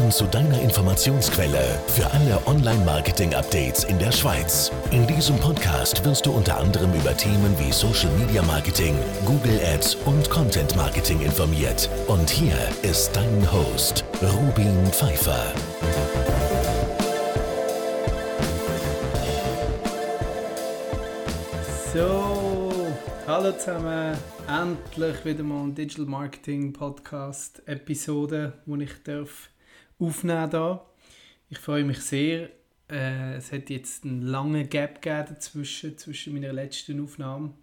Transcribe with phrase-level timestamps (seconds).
[0.00, 4.72] Nun zu deiner Informationsquelle für alle Online-Marketing-Updates in der Schweiz.
[4.92, 8.94] In diesem Podcast wirst du unter anderem über Themen wie Social Media Marketing,
[9.26, 11.90] Google Ads und Content Marketing informiert.
[12.06, 15.52] Und hier ist dein Host, Rubin Pfeiffer.
[21.92, 22.72] So,
[23.26, 24.16] hallo zusammen.
[24.48, 29.50] Endlich wieder mal ein Digital Marketing Podcast Episode, wo ich darf
[30.00, 30.80] aufnehmen darf.
[31.48, 32.50] Ich freue mich sehr.
[32.88, 37.54] Äh, es hat jetzt einen langen Gap dazwischen, zwischen meiner letzten Aufnahme.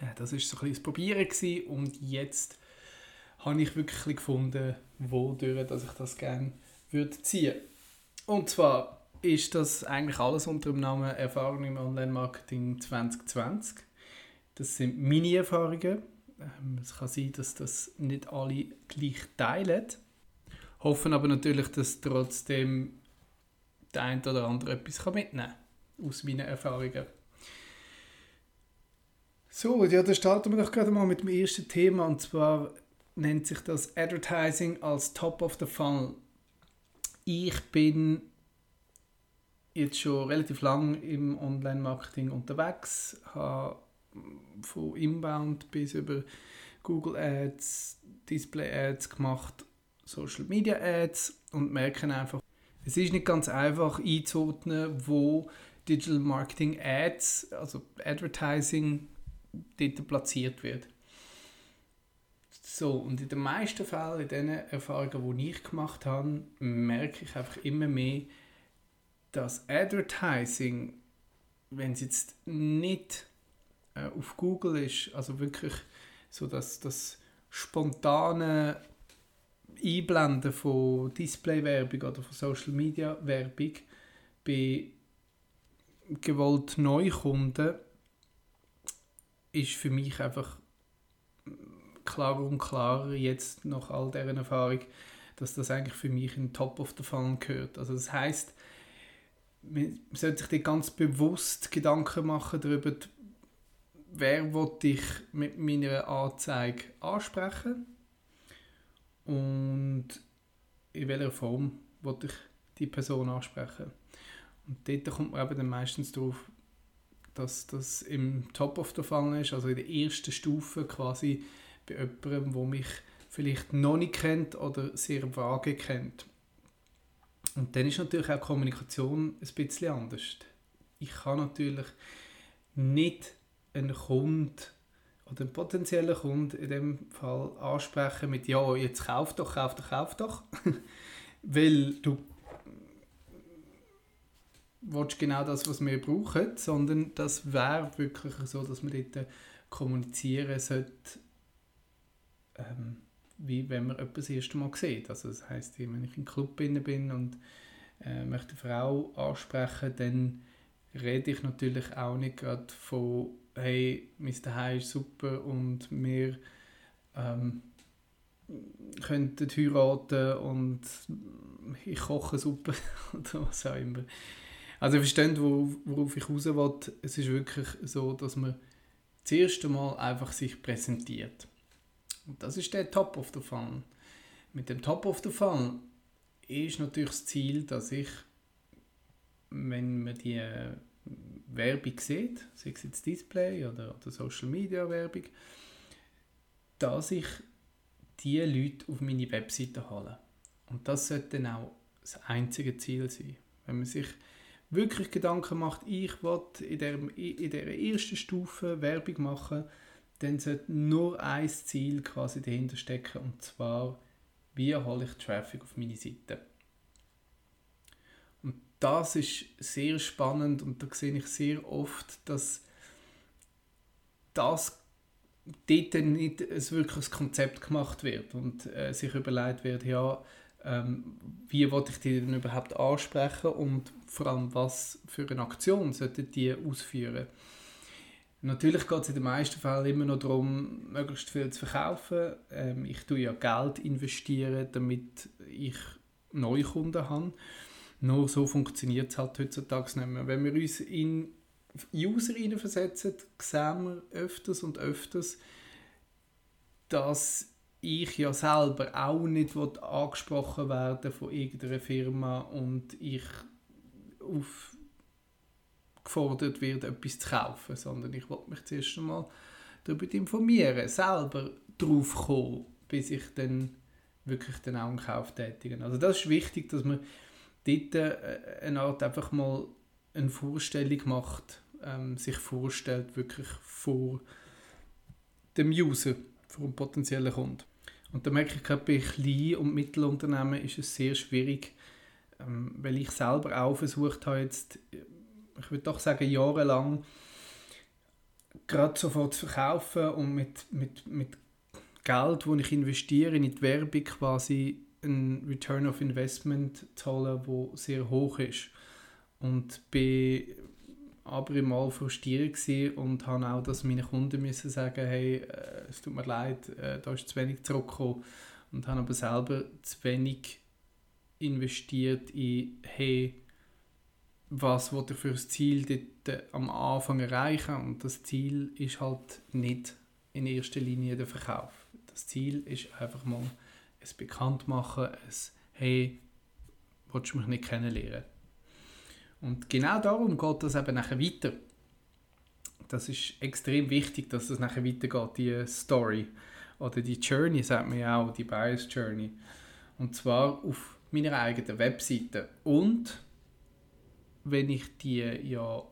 [0.00, 2.58] Äh, das war so ein bisschen das Probieren gewesen, und jetzt
[3.40, 6.52] habe ich wirklich gefunden, wodurch dass ich das gerne
[6.90, 7.54] würde ziehen.
[8.26, 13.78] Und zwar ist das eigentlich alles unter dem Namen Erfahrung im Online-Marketing 2020.
[14.54, 16.02] Das sind meine Erfahrungen.
[16.38, 19.86] Ähm, es kann sein, dass das nicht alle gleich teilen.
[20.80, 23.00] Hoffen aber natürlich, dass trotzdem
[23.94, 25.52] der eine oder andere etwas mitnehmen
[25.98, 27.06] kann aus meinen Erfahrungen.
[29.48, 32.72] So, ja, dann starten wir doch gerade mal mit dem ersten Thema und zwar
[33.16, 36.14] nennt sich das Advertising als Top of the Funnel.
[37.24, 38.22] Ich bin
[39.74, 43.76] jetzt schon relativ lang im Online-Marketing unterwegs, habe
[44.62, 46.22] von Inbound bis über
[46.82, 49.64] Google Ads, Display Ads gemacht,
[50.10, 52.40] Social Media Ads und merken einfach,
[52.84, 55.48] es ist nicht ganz einfach einzuordnen, wo
[55.88, 59.08] Digital Marketing Ads, also Advertising,
[59.52, 60.88] dort platziert wird.
[62.62, 67.36] So, und in den meisten Fällen, in den Erfahrungen, die ich gemacht habe, merke ich
[67.36, 68.22] einfach immer mehr,
[69.30, 70.94] dass Advertising,
[71.70, 73.26] wenn es jetzt nicht
[73.94, 75.74] äh, auf Google ist, also wirklich
[76.30, 77.18] so dass das
[77.50, 78.80] spontane
[79.84, 83.72] Einblenden von Display-Werbung oder von Social-Media-Werbung
[84.44, 84.90] bei
[86.20, 87.74] gewollt Neukunden
[89.52, 90.58] ist für mich einfach
[92.04, 94.80] klarer und klarer jetzt nach all deren Erfahrung,
[95.36, 97.78] dass das eigentlich für mich in Top of the Funnel gehört.
[97.78, 98.54] Also das heißt,
[99.62, 102.94] man sollte sich ganz bewusst Gedanken machen darüber,
[104.12, 104.50] wer
[104.82, 107.86] ich mit meiner Anzeige ansprechen
[109.30, 110.08] und
[110.92, 112.32] in welcher Form ich
[112.78, 113.92] die Person ansprechen.
[114.66, 116.50] Und dort kommt man eben dann meistens darauf,
[117.34, 121.44] dass das im Top of the Funnel ist, also in der ersten Stufe quasi
[121.86, 122.86] bei jemandem, der mich
[123.28, 126.26] vielleicht noch nicht kennt oder sehr vage kennt.
[127.54, 130.22] Und dann ist natürlich auch Kommunikation ein bisschen anders.
[130.98, 131.86] Ich kann natürlich
[132.74, 133.32] nicht
[133.74, 134.56] einen Kunden
[135.30, 139.88] oder einen potenziellen Kunden in dem Fall ansprechen mit «Ja, jetzt kauf doch, kauf doch,
[139.88, 140.42] kauf doch»,
[141.42, 142.18] weil du
[144.80, 149.26] willst genau das, was wir brauchen, sondern das wäre wirklich so, dass man dort
[149.68, 150.92] kommunizieren sollte,
[152.56, 152.96] ähm,
[153.38, 155.08] wie wenn man etwas das erste Mal sieht.
[155.08, 157.38] Also das heisst, wenn ich im Club bin und
[158.04, 160.42] äh, möchte eine Frau ansprechen, dann
[160.94, 163.30] rede ich natürlich auch nicht gerade von
[163.60, 166.38] «Hey, mein Zuhause ist super und wir
[167.16, 167.62] ähm,
[169.02, 170.80] könnten heiraten und
[171.84, 172.74] ich koche super»
[173.12, 174.04] oder was auch immer.
[174.80, 176.94] Also ihr versteht, worauf ich raus will.
[177.02, 178.54] Es ist wirklich so, dass man
[179.22, 181.46] das erste Mal einfach sich präsentiert.
[182.26, 183.82] Und das ist der Top of the Funnel.
[184.52, 185.80] Mit dem Top of the Funnel
[186.48, 188.08] ist natürlich das Ziel, dass ich,
[189.50, 190.42] wenn man die
[191.52, 195.24] Werbung sieht, sei es jetzt Display oder, oder Social Media Werbung,
[196.78, 197.26] dass ich
[198.20, 200.18] die Leute auf meine Webseite hole.
[200.66, 203.36] Und das sollte dann auch das einzige Ziel sein.
[203.66, 204.06] Wenn man sich
[204.70, 209.64] wirklich Gedanken macht, ich will in der, in der ersten Stufe Werbung machen,
[210.20, 213.98] dann sollte nur ein Ziel quasi dahinter stecken und zwar,
[214.54, 216.40] wie hole ich Traffic auf meine Seite.
[218.80, 222.62] Das ist sehr spannend und da sehe ich sehr oft, dass
[224.34, 224.78] das
[225.66, 230.22] dort nicht ein wirkliches Konzept gemacht wird und äh, sich überlegt wird, ja,
[230.64, 231.18] ähm,
[231.48, 236.30] wie wollte ich die denn überhaupt ansprechen und vor allem, was für eine Aktion sollten
[236.30, 237.26] die ausführen.
[238.42, 242.34] Natürlich geht es in den meisten Fällen immer noch darum, möglichst viel zu verkaufen.
[242.50, 245.76] Ähm, ich tue ja Geld investieren, damit ich
[246.32, 247.32] neue Kunden habe.
[248.00, 250.26] Nur so funktioniert es halt heutzutage nicht mehr.
[250.26, 251.28] Wenn wir uns in
[251.94, 255.38] User versetzen, sehen wir öfters und öfters,
[256.88, 257.46] dass
[257.82, 263.24] ich ja selber auch nicht angesprochen werden von irgendeiner Firma und ich
[266.04, 269.26] aufgefordert werde, etwas zu kaufen, sondern ich wollte mich zuerst einmal
[269.84, 273.76] darüber informieren, selber drauf kommen, bis ich dann
[274.24, 275.82] wirklich den Kauf tätigen.
[275.82, 277.00] Also das ist wichtig, dass man
[277.64, 279.66] dort äh, eine Art einfach mal
[280.14, 284.20] eine Vorstellung macht, ähm, sich vorstellt, wirklich vor
[285.56, 286.14] dem User,
[286.48, 287.64] vor dem potenziellen Kunden.
[288.12, 291.74] Und da merke ich gerade bei Klein- und Mittelunternehmen ist es sehr schwierig,
[292.40, 297.04] ähm, weil ich selber auch versucht habe, jetzt, ich würde doch sagen, jahrelang
[298.66, 301.38] gerade sofort zu verkaufen und mit, mit, mit
[302.04, 307.76] Geld, das ich investiere in die Werbung, quasi einen Return of Investment zu holen, der
[307.76, 308.70] sehr hoch ist.
[309.38, 310.44] Und bin
[311.24, 312.56] aber mal frustriert
[312.96, 317.00] und habe auch dass meine Kunden müssen sagen, hey, äh, es tut mir leid, äh,
[317.00, 318.24] da ist zu wenig zurückgekommen.
[318.72, 320.60] Und habe aber selber zu wenig
[321.38, 323.42] investiert in, hey,
[324.50, 329.00] was will er für das Ziel dort äh, am Anfang erreichen und das Ziel ist
[329.00, 329.94] halt nicht
[330.32, 331.72] in erster Linie der Verkauf.
[332.06, 333.42] Das Ziel ist einfach mal
[334.00, 336.20] es bekannt machen, es hey,
[337.12, 338.24] willst du mich nicht kennenlernen?
[339.40, 341.52] Und genau darum geht das eben nachher weiter.
[342.88, 346.26] Das ist extrem wichtig, dass das nachher weitergeht, die Story.
[346.78, 349.32] Oder die Journey, sagt man ja auch, die Bias Journey.
[349.98, 352.48] Und zwar auf meiner eigenen Webseite.
[352.64, 353.22] Und
[354.44, 355.82] wenn ich die ja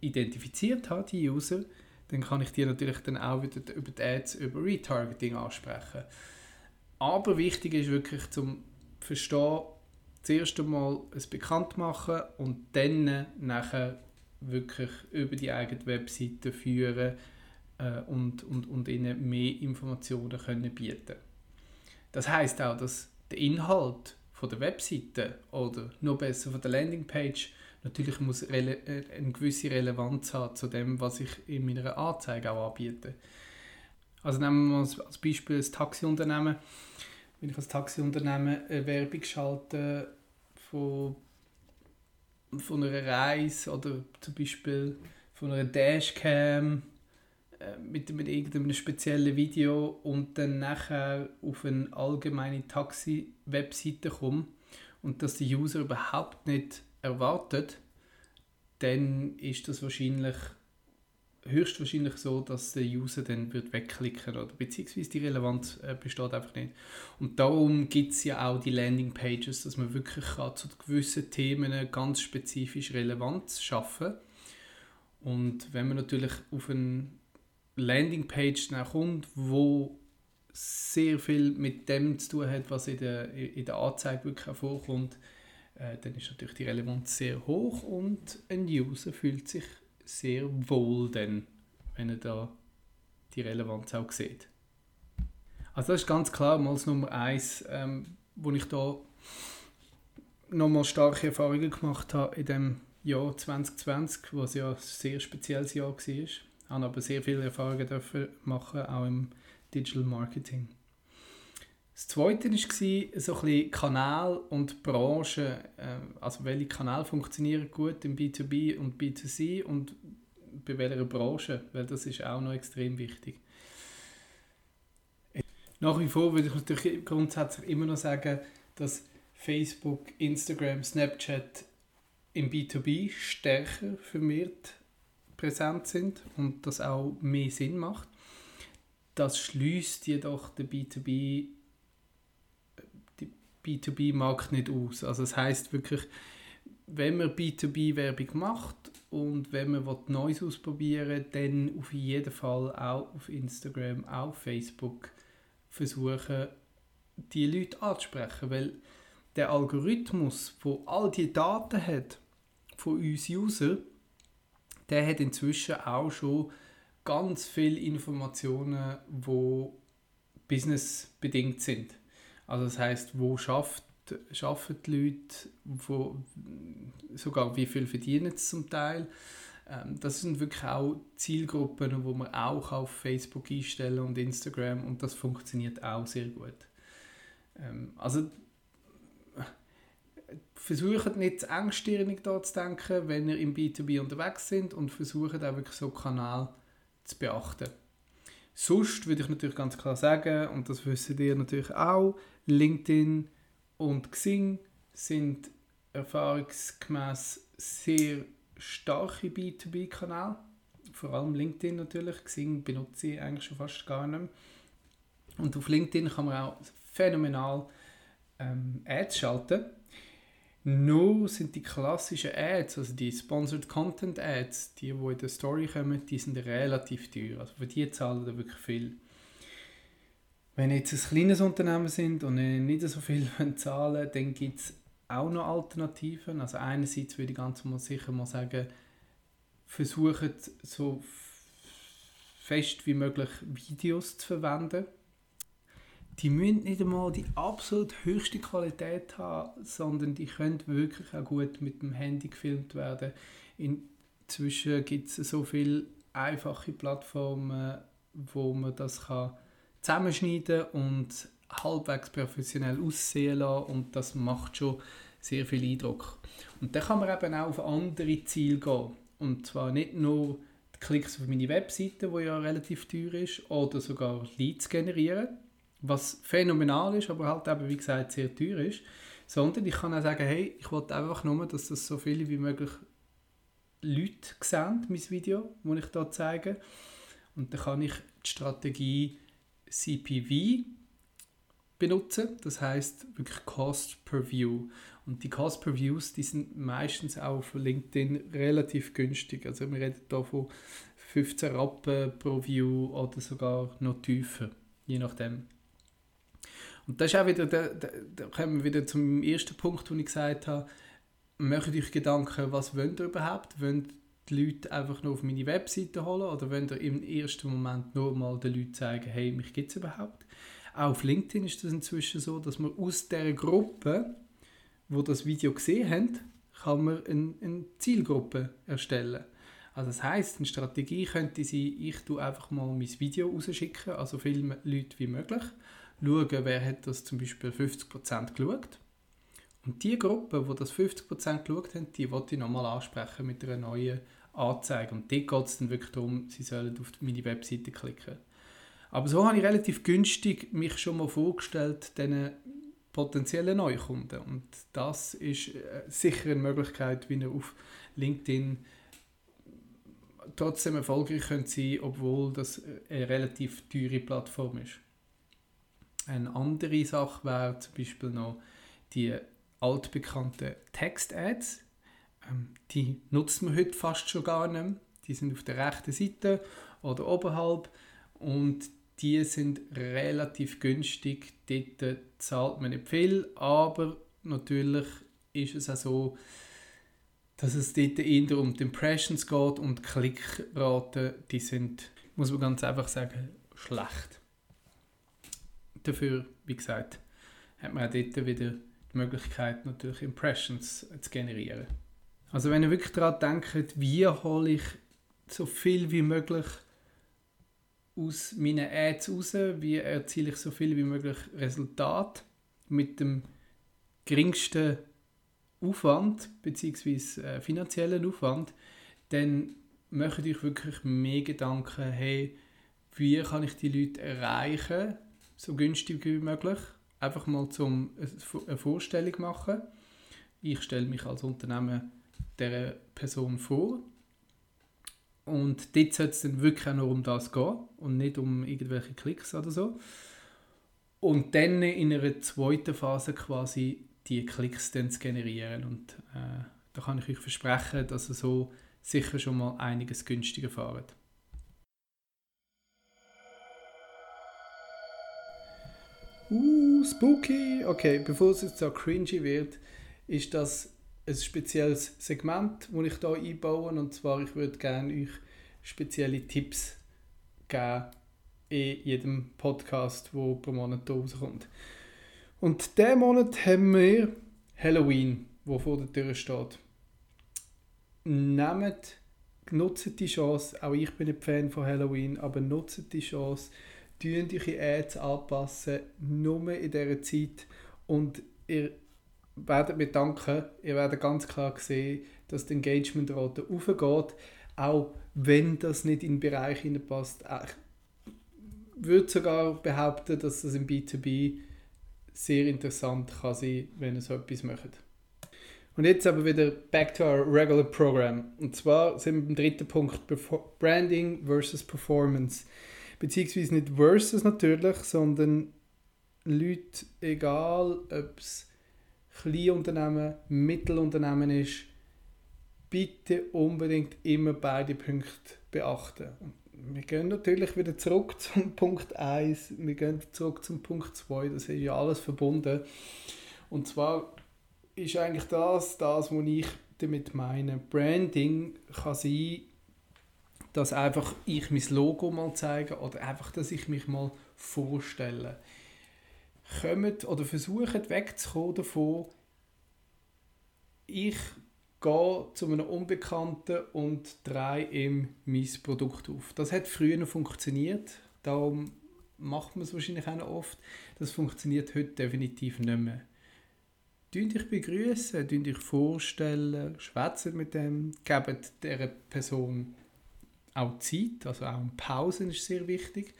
[0.00, 1.64] identifiziert habe, die User,
[2.08, 6.04] dann kann ich die natürlich dann auch wieder über die Ads, über Retargeting ansprechen.
[7.00, 8.62] Aber wichtig ist wirklich zum
[9.00, 9.62] Verstehen,
[10.22, 13.98] zuerst einmal es bekannt machen und dann nachher
[14.40, 17.16] wirklich über die eigene Webseite führen
[17.78, 21.16] äh, und, und, und ihnen mehr Informationen können bieten
[22.12, 27.52] Das heißt auch, dass der Inhalt von der Webseite oder noch besser von der Landingpage
[27.82, 28.76] natürlich muss äh,
[29.16, 33.14] eine gewisse Relevanz haben zu dem, was ich in meiner Anzeige auch anbiete.
[34.22, 36.56] Also nehmen wir mal als Beispiel das Taxiunternehmen.
[37.40, 40.14] Wenn ich als Taxiunternehmen eine Werbung schalte
[40.70, 41.16] von,
[42.58, 44.98] von einer Reise oder zum Beispiel
[45.34, 46.82] von einer Dashcam
[47.58, 54.46] äh, mit, mit irgendeinem speziellen Video und dann nachher auf eine allgemeine Taxi-Webseite komme
[55.02, 57.78] und dass die User überhaupt nicht erwartet,
[58.80, 60.36] dann ist das wahrscheinlich
[61.46, 66.54] höchstwahrscheinlich so, dass der User dann wird wegklicken oder beziehungsweise die Relevanz äh, besteht einfach
[66.54, 66.72] nicht.
[67.18, 71.72] Und darum gibt es ja auch die Landingpages, dass man wirklich kann zu gewissen Themen
[71.90, 74.14] ganz spezifisch Relevanz schaffen
[75.20, 77.06] Und wenn man natürlich auf eine
[77.76, 79.98] Landingpage kommt, wo
[80.52, 85.16] sehr viel mit dem zu tun hat, was in der, in der Anzeige wirklich vorkommt,
[85.76, 89.64] äh, dann ist natürlich die Relevanz sehr hoch und ein User fühlt sich
[90.18, 91.46] sehr wohl dann,
[91.94, 92.48] wenn er da
[93.34, 94.48] die Relevanz auch sieht.
[95.72, 98.96] Also das ist ganz klar mal das Nummer eins, ähm, wo ich da
[100.50, 105.92] nochmal starke Erfahrungen gemacht habe in dem Jahr 2020, was ja ein sehr spezielles Jahr
[105.92, 105.98] war.
[106.06, 109.30] Ich habe aber sehr viele Erfahrungen dürfen machen, auch im
[109.72, 110.68] Digital Marketing.
[112.00, 115.62] Das Zweite war so ein bisschen Kanal und Branche.
[115.76, 119.94] Ähm, also welche Kanäle funktionieren gut im B2B und B2C und
[120.64, 123.38] bei welcher Branche, weil das ist auch noch extrem wichtig.
[125.80, 128.40] Nach wie vor würde ich natürlich grundsätzlich immer noch sagen,
[128.76, 129.04] dass
[129.34, 131.66] Facebook, Instagram, Snapchat
[132.32, 134.72] im B2B stärker vermehrt
[135.36, 138.08] präsent sind und das auch mehr Sinn macht.
[139.14, 141.59] Das schließt jedoch den B2B
[143.64, 145.04] B2B-Markt nicht aus.
[145.04, 146.02] Also das heißt wirklich,
[146.86, 148.76] wenn man B2B-Werbung macht
[149.10, 154.38] und wenn man was Neues ausprobieren dann auf jeden Fall auch auf Instagram, auch auf
[154.38, 155.10] Facebook
[155.68, 156.48] versuchen,
[157.16, 158.72] die Leute anzusprechen, weil
[159.36, 162.18] der Algorithmus, wo all die Daten hat
[162.76, 163.78] von uns User,
[164.88, 166.50] der hat inzwischen auch schon
[167.04, 169.78] ganz viele Informationen, wo
[170.48, 171.94] businessbedingt sind.
[172.50, 173.84] Also das heißt, wo schafft,
[174.32, 176.16] schaffen die Leute, wo,
[177.14, 179.06] sogar wie viel verdienen sie zum Teil.
[179.68, 185.00] Ähm, das sind wirklich auch Zielgruppen, wo man auch auf Facebook einstellen und Instagram und
[185.00, 186.66] das funktioniert auch sehr gut.
[187.56, 188.28] Ähm, also
[190.54, 195.56] versucht nicht zu engstirnig zu denken, wenn ihr im B2B unterwegs sind und versucht auch
[195.56, 196.48] wirklich so Kanal
[197.04, 197.68] zu beachten.
[198.54, 202.18] Sonst würde ich natürlich ganz klar sagen, und das wissen ihr natürlich auch,
[202.50, 203.28] LinkedIn
[203.78, 204.58] und Xing
[204.92, 205.50] sind
[205.92, 208.24] erfahrungsgemäß sehr
[208.56, 210.36] starke B2B-Kanäle.
[210.92, 212.24] Vor allem LinkedIn natürlich.
[212.24, 214.28] Xing benutze ich eigentlich schon fast gar nicht mehr.
[215.38, 216.56] Und auf LinkedIn kann man auch
[216.92, 217.66] phänomenal
[218.38, 219.64] ähm, Ads schalten.
[220.62, 225.66] Nur sind die klassischen Ads, also die Sponsored Content Ads, die, die in der Story
[225.66, 227.40] kommen, die sind relativ teuer.
[227.40, 228.96] Also für die zahlen da wirklich viel.
[230.56, 234.74] Wenn jetzt ein kleines Unternehmen sind und nicht so viel zahlen dann gibt es
[235.08, 236.40] auch noch Alternativen.
[236.40, 238.66] Also einerseits würde ich ganz mal sicher mal sagen,
[239.66, 241.02] versuchen so
[242.42, 244.86] fest wie möglich Videos zu verwenden
[246.20, 251.60] die müssen nicht einmal die absolut höchste Qualität haben, sondern die können wirklich auch gut
[251.62, 253.12] mit dem Handy gefilmt werden.
[253.56, 257.78] Inzwischen gibt es so viele einfache Plattformen,
[258.12, 259.32] wo man das kann
[259.82, 264.80] zusammenschneiden und halbwegs professionell aussehen lassen und das macht schon
[265.20, 266.18] sehr viel Eindruck.
[266.60, 268.96] Und dann kann man eben auch auf andere Ziele gehen.
[269.18, 270.38] Und zwar nicht nur
[270.74, 275.28] die Klicks auf meine Webseite, wo ja relativ teuer ist, oder sogar Leads generieren
[275.82, 278.82] was phänomenal ist, aber halt eben, wie gesagt, sehr teuer ist.
[279.26, 282.38] Sondern ich kann auch sagen, hey, ich wollte einfach nur, dass das so viele wie
[282.38, 282.70] möglich
[283.82, 286.60] Leute sehen, mein Video, das ich hier zeige.
[287.36, 287.92] Und dann kann ich
[288.24, 289.18] die Strategie
[289.70, 290.64] CPV
[291.78, 294.68] benutzen, das heißt wirklich Cost per View.
[295.06, 299.46] Und die Cost per Views, die sind meistens auch auf LinkedIn relativ günstig.
[299.46, 300.48] Also wir reden hier von
[301.12, 304.50] 15 Rappen pro View oder sogar noch tiefer,
[304.86, 305.46] je nachdem.
[306.86, 309.94] Und das ist auch wieder, da, da, da kommen wir wieder zum ersten Punkt, wo
[309.94, 310.68] ich gesagt habe,
[311.38, 313.60] macht euch Gedanken, was wollt ihr überhaupt?
[313.60, 313.94] Wollt
[314.30, 318.14] die Leute einfach nur auf meine Webseite holen oder wollt ihr im ersten Moment nur
[318.16, 320.24] mal den Leuten zeigen, hey, mich gibt es überhaupt?
[320.74, 324.14] Auch auf LinkedIn ist das inzwischen so, dass man aus der Gruppe,
[324.88, 326.18] wo das Video gesehen haben,
[326.62, 329.24] kann man eine, eine Zielgruppe erstellen.
[329.74, 334.18] Also das heißt, eine Strategie könnte sein, ich tue einfach mal mein Video rausschicken, also
[334.18, 335.42] viele Leute wie möglich
[336.02, 338.78] schauen, wer hat das zum Beispiel 50% geschaut.
[339.66, 343.58] Und die Gruppe, die das 50% geschaut haben, die wollte ich nochmal ansprechen mit einer
[343.58, 344.00] neuen
[344.32, 344.92] Anzeige.
[344.92, 348.16] Und dort geht es dann wirklich darum, sie sollen auf meine Webseite klicken.
[348.90, 352.32] Aber so habe ich relativ günstig mich schon mal vorgestellt, diesen
[352.92, 354.20] potenziellen Neukunden.
[354.20, 357.54] Und das ist äh, sicher eine Möglichkeit, wie ihr auf
[357.96, 358.58] LinkedIn
[360.36, 364.80] trotzdem erfolgreich sein könnt, obwohl das eine relativ teure Plattform ist.
[366.06, 368.40] Eine andere Sache wäre zum Beispiel noch
[368.92, 369.14] die
[369.60, 371.60] altbekannten Text-Ads.
[372.28, 374.74] Ähm, die nutzt man heute fast schon gar nicht mehr.
[375.06, 376.40] Die sind auf der rechten Seite
[376.82, 377.70] oder oberhalb
[378.14, 381.32] und die sind relativ günstig.
[381.46, 384.86] Dort zahlt man nicht viel, aber natürlich
[385.32, 386.18] ist es auch so,
[387.36, 392.62] dass es dort eher um die Impressions geht und Klickraten, die sind, muss man ganz
[392.62, 394.20] einfach sagen, schlecht.
[395.82, 396.98] Dafür, wie gesagt,
[397.58, 401.66] hat man auch dort wieder die Möglichkeit, natürlich Impressions zu generieren.
[402.32, 404.62] Also wenn ihr wirklich daran denkt, wie hole ich
[405.28, 406.46] so viel wie möglich
[407.96, 412.24] aus meinen Ads raus, wie erziele ich so viel wie möglich Resultat
[412.68, 413.22] mit dem
[414.04, 414.78] geringsten
[415.60, 417.20] Aufwand bzw.
[417.20, 418.54] Äh, finanziellen Aufwand,
[419.10, 419.56] dann
[419.90, 422.36] macht euch wirklich mehr Gedanken, hey,
[422.94, 424.96] wie kann ich die Leute erreichen,
[425.36, 426.58] so günstig wie möglich.
[427.00, 427.90] Einfach mal zum
[428.46, 429.62] eine Vorstellung machen.
[430.42, 431.90] Ich stelle mich als Unternehmen
[432.40, 433.80] der Person vor.
[435.24, 438.94] Und dort sollte es dann wirklich auch nur um das gehen und nicht um irgendwelche
[438.94, 439.78] Klicks oder so.
[440.98, 445.64] Und dann in einer zweiten Phase quasi die Klicks dann zu generieren.
[445.64, 450.50] Und äh, da kann ich euch versprechen, dass ihr so sicher schon mal einiges günstiger
[450.50, 450.94] fahrt.
[456.30, 457.64] Uh, spooky.
[457.64, 459.58] Okay, bevor es jetzt so cringy wird,
[460.06, 460.72] ist das
[461.06, 463.70] ein spezielles Segment, das ich hier einbaue.
[463.70, 465.10] Und zwar, ich würde gerne euch
[465.62, 466.76] spezielle Tipps
[467.48, 467.84] geben
[468.48, 471.48] in jedem Podcast, der pro Monat rauskommt.
[472.40, 474.12] Und diesen Monat haben wir
[474.56, 476.58] Halloween, wo vor der Tür steht.
[478.04, 478.96] Nehmt,
[479.50, 483.50] nutzt die Chance, auch ich bin ein Fan von Halloween, aber nutzt die Chance,
[484.00, 487.46] tun eure Ads anpassen, nur in dieser Zeit
[487.86, 488.72] und ihr
[489.46, 494.14] werdet mir danken, ihr werdet ganz klar sehen, dass die Engagementrate aufgeht,
[494.56, 497.24] auch wenn das nicht in den Bereich passt.
[498.76, 501.38] würde sogar behaupten, dass das im B2B
[502.12, 504.78] sehr interessant kann sein, wenn ihr so etwas macht.
[505.76, 508.32] Und jetzt aber wieder back to our regular program.
[508.38, 510.00] Und zwar sind wir beim dritten Punkt,
[510.58, 512.44] Branding versus Performance.
[512.98, 515.54] Beziehungsweise nicht versus natürlich, sondern
[516.24, 518.49] Leute, egal ob es
[519.22, 521.64] Kleinunternehmen, Mittelunternehmen ist,
[522.70, 526.08] bitte unbedingt immer beide Punkte beachten.
[526.52, 531.48] Wir gehen natürlich wieder zurück zum Punkt 1, wir gehen zurück zum Punkt 2, das
[531.48, 532.60] ist ja alles verbunden.
[533.50, 534.12] Und zwar
[534.76, 536.46] ist eigentlich das, das, was ich
[536.78, 537.58] damit meine.
[537.58, 539.42] Branding kann sein,
[540.52, 545.38] dass einfach ich mein Logo mal zeige oder einfach, dass ich mich mal vorstelle.
[546.60, 549.06] Kommt oder versucht wegzukommen davon,
[550.86, 551.16] ich
[551.80, 556.32] gehe zu einem Unbekannten und drehe ihm mein Produkt auf.
[556.34, 557.92] Das hat früher noch funktioniert,
[558.22, 558.72] darum
[559.16, 560.58] macht man es wahrscheinlich auch noch oft.
[560.98, 563.02] Das funktioniert heute definitiv nicht mehr.
[564.12, 569.74] Dünnt dich begrüßen, dich vorstellen, schwätzen mit dem, geben dieser Person
[570.52, 573.14] auch Zeit, also auch Pausen ist sehr wichtig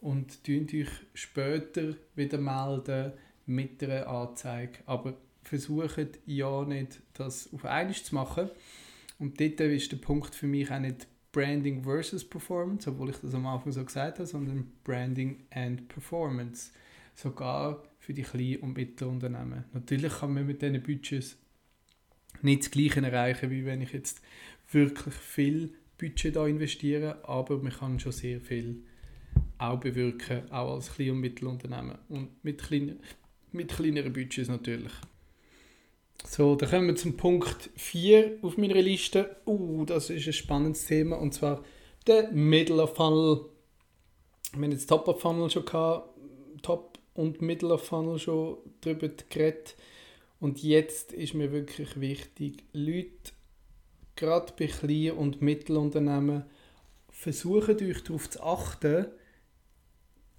[0.00, 3.12] und dünnt euch später wieder melden
[3.46, 4.78] mit einer Anzeige.
[4.86, 8.50] Aber versucht ja nicht, das auf einmal zu machen.
[9.18, 13.34] Und dort ist der Punkt für mich auch nicht Branding versus Performance, obwohl ich das
[13.34, 16.70] am Anfang so gesagt habe, sondern Branding and Performance.
[17.14, 19.64] Sogar für die kleinen und mittleren Unternehmen.
[19.72, 21.36] Natürlich kann man mit diesen Budgets
[22.42, 24.22] nicht das Gleiche erreichen, wie wenn ich jetzt
[24.72, 28.82] wirklich viel Budget da investiere, aber man kann schon sehr viel
[29.60, 32.98] auch bewirken, auch als Klein- und Mittelunternehmen und mit, klein,
[33.52, 34.92] mit kleineren Budgets natürlich.
[36.26, 39.36] So, dann kommen wir zum Punkt 4 auf meiner Liste.
[39.46, 41.64] Uh, das ist ein spannendes Thema und zwar
[42.06, 43.46] der Middle Funnel.
[44.52, 46.08] Wir haben jetzt Top of Funnel schon gehabt,
[46.62, 49.76] Top und Middle Funnel schon darüber geredet.
[50.40, 53.32] Und jetzt ist mir wirklich wichtig, Leute,
[54.16, 56.44] gerade bei Klein- und Mittelunternehmen,
[57.10, 59.06] versuchen euch darauf zu achten,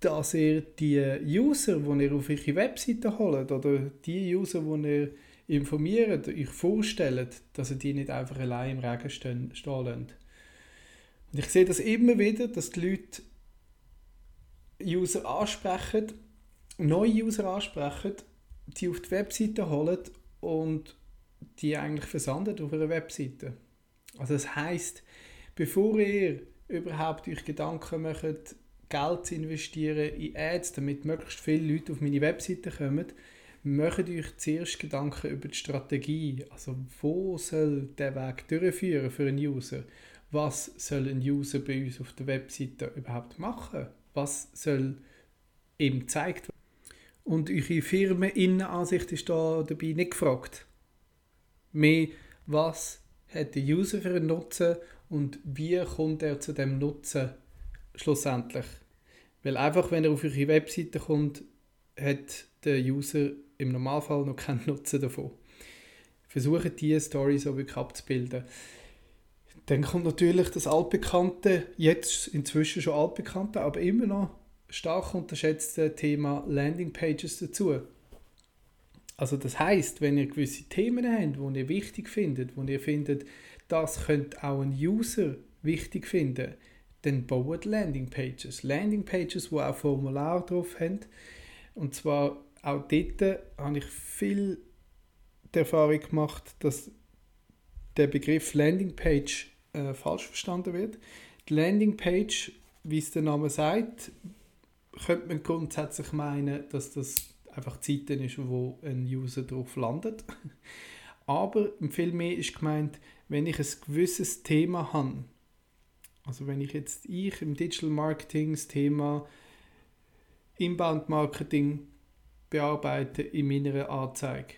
[0.01, 5.11] dass ihr die User, die ihr auf eure Webseite holt, oder die User, die ihr
[5.47, 10.15] informiert, euch vorstellt, dass ihr die nicht einfach allein im Regen stehen, stehen lasst.
[11.31, 13.21] Und ich sehe das immer wieder, dass die Leute
[14.83, 16.13] User ansprechen,
[16.77, 18.13] neue User ansprechen,
[18.65, 19.99] die auf die Webseite holen
[20.39, 20.95] und
[21.59, 23.53] die eigentlich versandet auf einer Webseite.
[24.17, 25.03] Also das heißt,
[25.55, 28.55] bevor ihr überhaupt euch Gedanken macht,
[28.91, 33.07] Geld zu investieren in Ads, damit möglichst viele Leute auf meine Webseite kommen,
[33.63, 36.45] macht euch zuerst Gedanken über die Strategie.
[36.49, 39.83] Also wo soll der Weg durchführen für einen User?
[40.31, 43.87] Was soll ein User bei uns auf der Webseite überhaupt machen?
[44.13, 44.97] Was soll
[45.77, 46.59] ihm gezeigt werden?
[47.23, 50.65] Und eure Firmeninnenansicht ist da dabei nicht gefragt.
[51.71, 52.07] Mehr,
[52.45, 53.01] was
[53.33, 54.75] hat der User für einen Nutzen
[55.09, 57.31] und wie kommt er zu dem Nutzen
[57.95, 58.65] schlussendlich?
[59.43, 61.43] Weil einfach, wenn er auf eure Webseite kommt,
[61.99, 65.31] hat der User im Normalfall noch keinen Nutzen davon.
[66.27, 68.43] Versuchen diese Story so wirklich abzubilden.
[69.65, 74.29] Dann kommt natürlich das altbekannte, jetzt inzwischen schon altbekannte, aber immer noch
[74.69, 77.81] stark unterschätzte Thema Landingpages dazu.
[79.17, 83.25] Also das heißt, wenn ihr gewisse Themen habt, die ihr wichtig findet, wo ihr findet,
[83.67, 86.55] das könnte auch ein User wichtig finden,
[87.03, 88.63] dann baut Landingpages.
[88.63, 90.99] Landingpages, die auch Formular drauf haben.
[91.73, 94.59] Und zwar auch dort habe ich viel
[95.53, 96.91] die Erfahrung gemacht, dass
[97.97, 100.97] der Begriff Landingpage äh, falsch verstanden wird.
[101.49, 102.51] Die Landingpage,
[102.83, 104.11] wie es der Name sagt,
[105.05, 107.15] könnte man grundsätzlich meinen, dass das
[107.53, 110.23] einfach Zeiten ist, wo ein User drauf landet.
[111.25, 115.23] Aber viel mehr ist gemeint, wenn ich ein gewisses Thema habe,
[116.31, 119.27] also wenn ich jetzt ich im Digital Marketing das Thema
[120.57, 121.89] Inbound Marketing
[122.49, 124.53] bearbeite in meiner Anzeige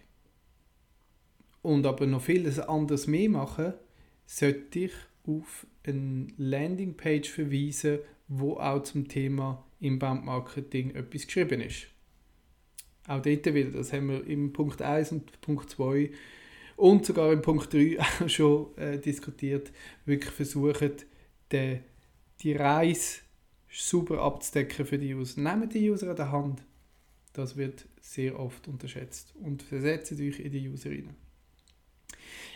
[1.64, 3.80] und aber noch vieles anderes mehr mache,
[4.28, 4.92] sollte ich
[5.26, 11.88] auf eine Landingpage verweisen, wo auch zum Thema Inbound Marketing etwas geschrieben ist.
[13.08, 16.12] Auch dort wieder, das haben wir im Punkt 1 und Punkt 2
[16.76, 19.72] und sogar im Punkt 3 auch schon äh, diskutiert,
[20.06, 20.92] wirklich versuchen,
[21.54, 21.80] die,
[22.42, 23.20] die Reise
[23.70, 25.42] super abzudecken für die User.
[25.42, 26.64] Nehmt die User an der Hand.
[27.34, 29.34] Das wird sehr oft unterschätzt.
[29.42, 31.16] Und versetzt euch in die User rein.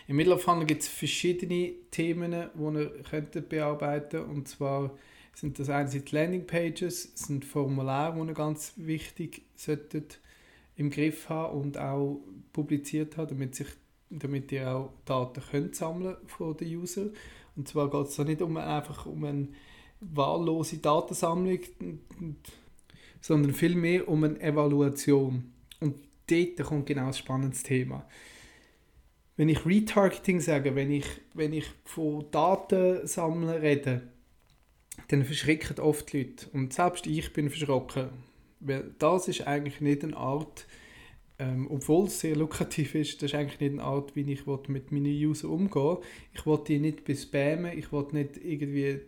[0.06, 4.30] Im Middle of Funnel gibt es verschiedene Themen, die ihr bearbeiten könnt.
[4.30, 4.96] Und zwar
[5.34, 10.04] sind das einerseits Landingpages, sind Formulare, die ganz wichtig sollten
[10.76, 12.20] im Griff haben und auch
[12.52, 13.68] publiziert haben, damit, sich,
[14.10, 17.06] damit ihr auch Daten könnt sammeln von den User.
[17.58, 19.48] Und zwar geht es da nicht um einfach um eine
[20.00, 21.58] wahllose Datensammlung,
[23.20, 25.52] sondern vielmehr um eine Evaluation.
[25.80, 25.96] Und
[26.28, 28.06] dort kommt genau das spannende Thema.
[29.36, 34.02] Wenn ich Retargeting sage, wenn ich, wenn ich von Datensammeln rede,
[35.08, 36.46] dann verschrecken oft die Leute.
[36.52, 38.10] Und selbst ich bin verschrocken.
[38.60, 40.66] Weil das ist eigentlich nicht eine Art,
[41.38, 44.90] ähm, obwohl es sehr lukrativ ist, das ist eigentlich nicht eine Art, wie ich mit
[44.90, 45.98] meinen Usern umgehe.
[46.32, 49.00] Ich will die nicht bespammen, ich will nicht irgendwie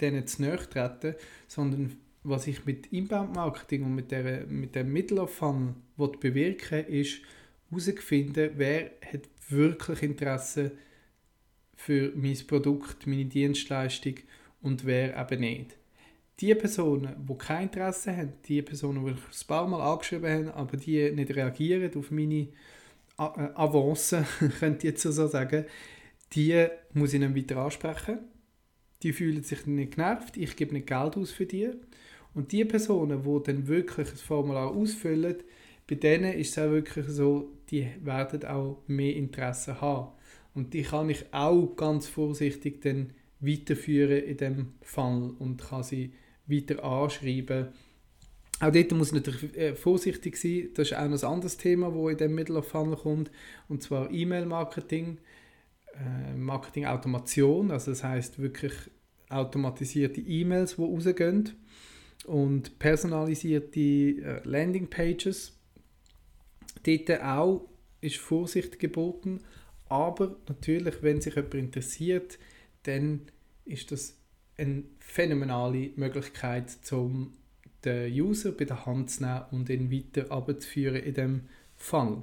[0.00, 1.14] denen zu nahe treten,
[1.48, 4.96] sondern was ich mit Inbound-Marketing und mit, der, mit dem
[5.28, 7.20] Funnel bewirken ist,
[7.70, 10.72] herauszufinden, wer hat wirklich Interesse
[11.74, 14.14] für mein Produkt, meine Dienstleistung
[14.60, 15.76] und wer eben nicht.
[16.42, 20.48] Die Personen, die kein Interesse haben, die Personen, die ich ein paar Mal angeschrieben haben,
[20.48, 22.48] aber die nicht reagieren auf meine
[23.16, 24.26] äh, Avancen,
[24.58, 25.66] könnte ich jetzt so sagen,
[26.32, 28.18] die muss ich dann weiter ansprechen.
[29.04, 31.70] Die fühlen sich nicht genervt, ich gebe nicht Geld aus für die.
[32.34, 35.36] Und die Personen, die dann wirklich ein Formular ausfüllen,
[35.86, 40.10] bei denen ist es auch wirklich so, die werden auch mehr Interesse haben.
[40.54, 46.12] Und die kann ich auch ganz vorsichtig dann weiterführen in dem Fall und kann sie
[46.46, 47.68] weiter anschreiben.
[48.60, 50.68] Auch dort muss ich natürlich äh, vorsichtig sein.
[50.74, 53.30] Das ist auch ein anderes Thema, das in dem Middle of Funnel kommt,
[53.68, 55.18] und zwar E-Mail-Marketing,
[55.94, 58.72] äh, Marketing-Automation, also das heißt wirklich
[59.28, 61.50] automatisierte E-Mails, die rausgehen
[62.26, 65.58] und personalisierte äh, Landing-Pages.
[66.84, 67.68] Dort auch
[68.00, 69.40] ist Vorsicht geboten,
[69.88, 72.38] aber natürlich, wenn sich jemand interessiert,
[72.84, 73.22] dann
[73.64, 74.21] ist das
[74.56, 77.32] eine phänomenale Möglichkeit, um
[77.84, 81.40] den User bei der Hand zu nehmen und ihn weiter abzuführen in dem
[81.76, 82.22] Funnel.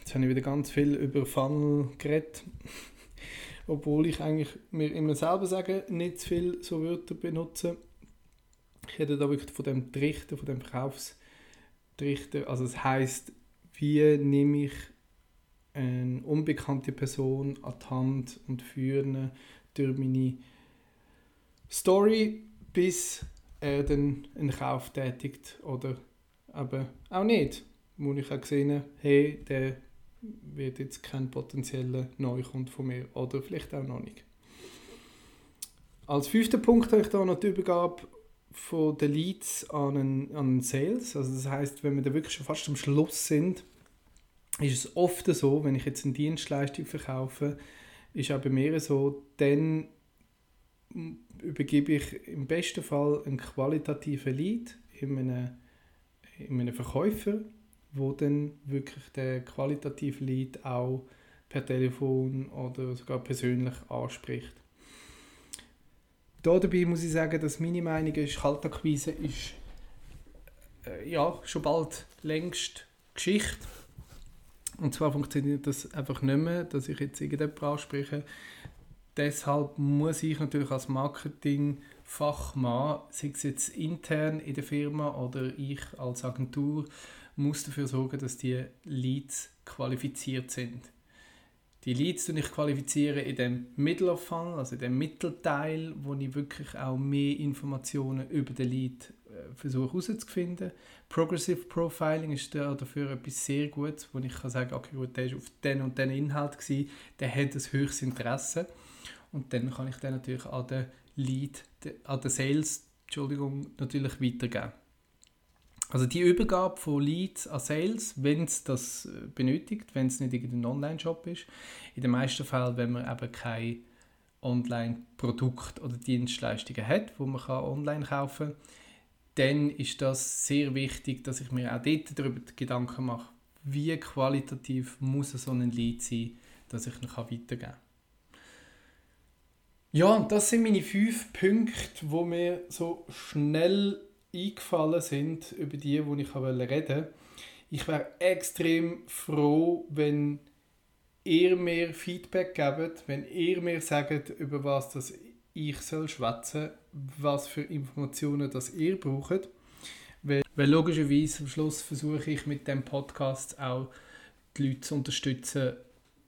[0.00, 2.42] Jetzt habe ich wieder ganz viel über Funnel geredet,
[3.66, 7.76] obwohl ich eigentlich mir immer selber sage, nicht zu viel so Wörter benutze.
[8.88, 12.48] Ich rede da wirklich von dem Trichter, von dem Verkaufstrichter.
[12.48, 13.32] Also es heißt,
[13.74, 14.72] wie nehme ich
[15.72, 19.30] eine unbekannte Person an die Hand und führe
[19.74, 20.38] durch meine
[21.70, 23.24] Story, bis
[23.60, 25.96] er dann einen Kauf tätigt oder
[26.52, 27.62] aber auch nicht.
[27.96, 29.76] Wo ich auch gesehen hey, der
[30.22, 34.24] wird jetzt kein potenzieller Neukund von mir oder vielleicht auch noch nicht.
[36.06, 38.02] Als fünfter Punkt habe ich da noch die Übergabe
[38.52, 41.16] von den Leads an einen, an einen Sales.
[41.16, 43.64] Also das heißt, wenn wir da wirklich schon fast am Schluss sind,
[44.58, 47.58] ist es oft so, wenn ich jetzt eine Dienstleistung verkaufe,
[48.12, 49.88] ist auch bei mir so, dann
[51.42, 55.50] übergebe ich im besten Fall einen qualitativen Lead in einem,
[56.38, 57.40] in einem Verkäufer,
[57.92, 61.06] wo dann wirklich der qualitative Lead auch
[61.48, 64.54] per Telefon oder sogar persönlich anspricht.
[66.42, 69.54] Da dabei muss ich sagen, dass meine Meinung ist, Kaltakquise ist
[70.86, 73.66] äh, ja, schon bald längst Geschichte
[74.80, 78.24] und zwar funktioniert das einfach nicht mehr, dass ich jetzt irgendjemanden anspreche.
[79.16, 85.80] Deshalb muss ich natürlich als Marketingfachmann, sei es jetzt intern in der Firma oder ich
[85.98, 86.86] als Agentur,
[87.36, 90.90] muss dafür sorgen, dass die Leads qualifiziert sind.
[91.84, 96.14] Die Leads die ich qualifiziere in dem Middle of Funnel, also in dem Mittelteil, wo
[96.14, 99.14] ich wirklich auch mehr Informationen über den Lead
[99.54, 100.72] versuche herauszufinden.
[101.08, 105.26] Progressive Profiling ist da dafür etwas sehr Gutes, wo ich kann sagen, okay, gut, der
[105.26, 108.66] ist auf den und den Inhalt gewesen, der hat ein höchstes Interesse
[109.32, 111.64] und dann kann ich den natürlich an den Lead,
[112.04, 114.72] an den Sales, Entschuldigung, natürlich weitergeben.
[115.92, 120.32] Also die Übergabe von Leads an Sales, wenn es das äh, benötigt, wenn es nicht
[120.32, 121.46] irgendein Online-Shop ist.
[121.96, 123.80] In den meisten Fällen, wenn man eben kein
[124.42, 128.56] Online-Produkt oder Dienstleistungen hat, wo man online kaufen kann,
[129.40, 133.32] dann ist das sehr wichtig, dass ich mir auch dort darüber Gedanken mache,
[133.64, 137.74] wie qualitativ muss so ein Lead sein, dass ich ihn weitergeben kann.
[139.92, 144.00] Ja, das sind meine fünf Punkte, wo mir so schnell
[144.34, 147.12] eingefallen sind, über die, wo ich reden wollte.
[147.70, 150.38] Ich wäre extrem froh, wenn
[151.24, 155.14] ihr mir Feedback gebt, wenn ihr mir sagt, über was das
[155.68, 159.48] ich soll schwätzen, was für Informationen das ihr braucht.
[160.22, 163.88] Weil, weil logischerweise am Schluss versuche ich mit dem Podcast auch
[164.56, 165.74] die Leute zu unterstützen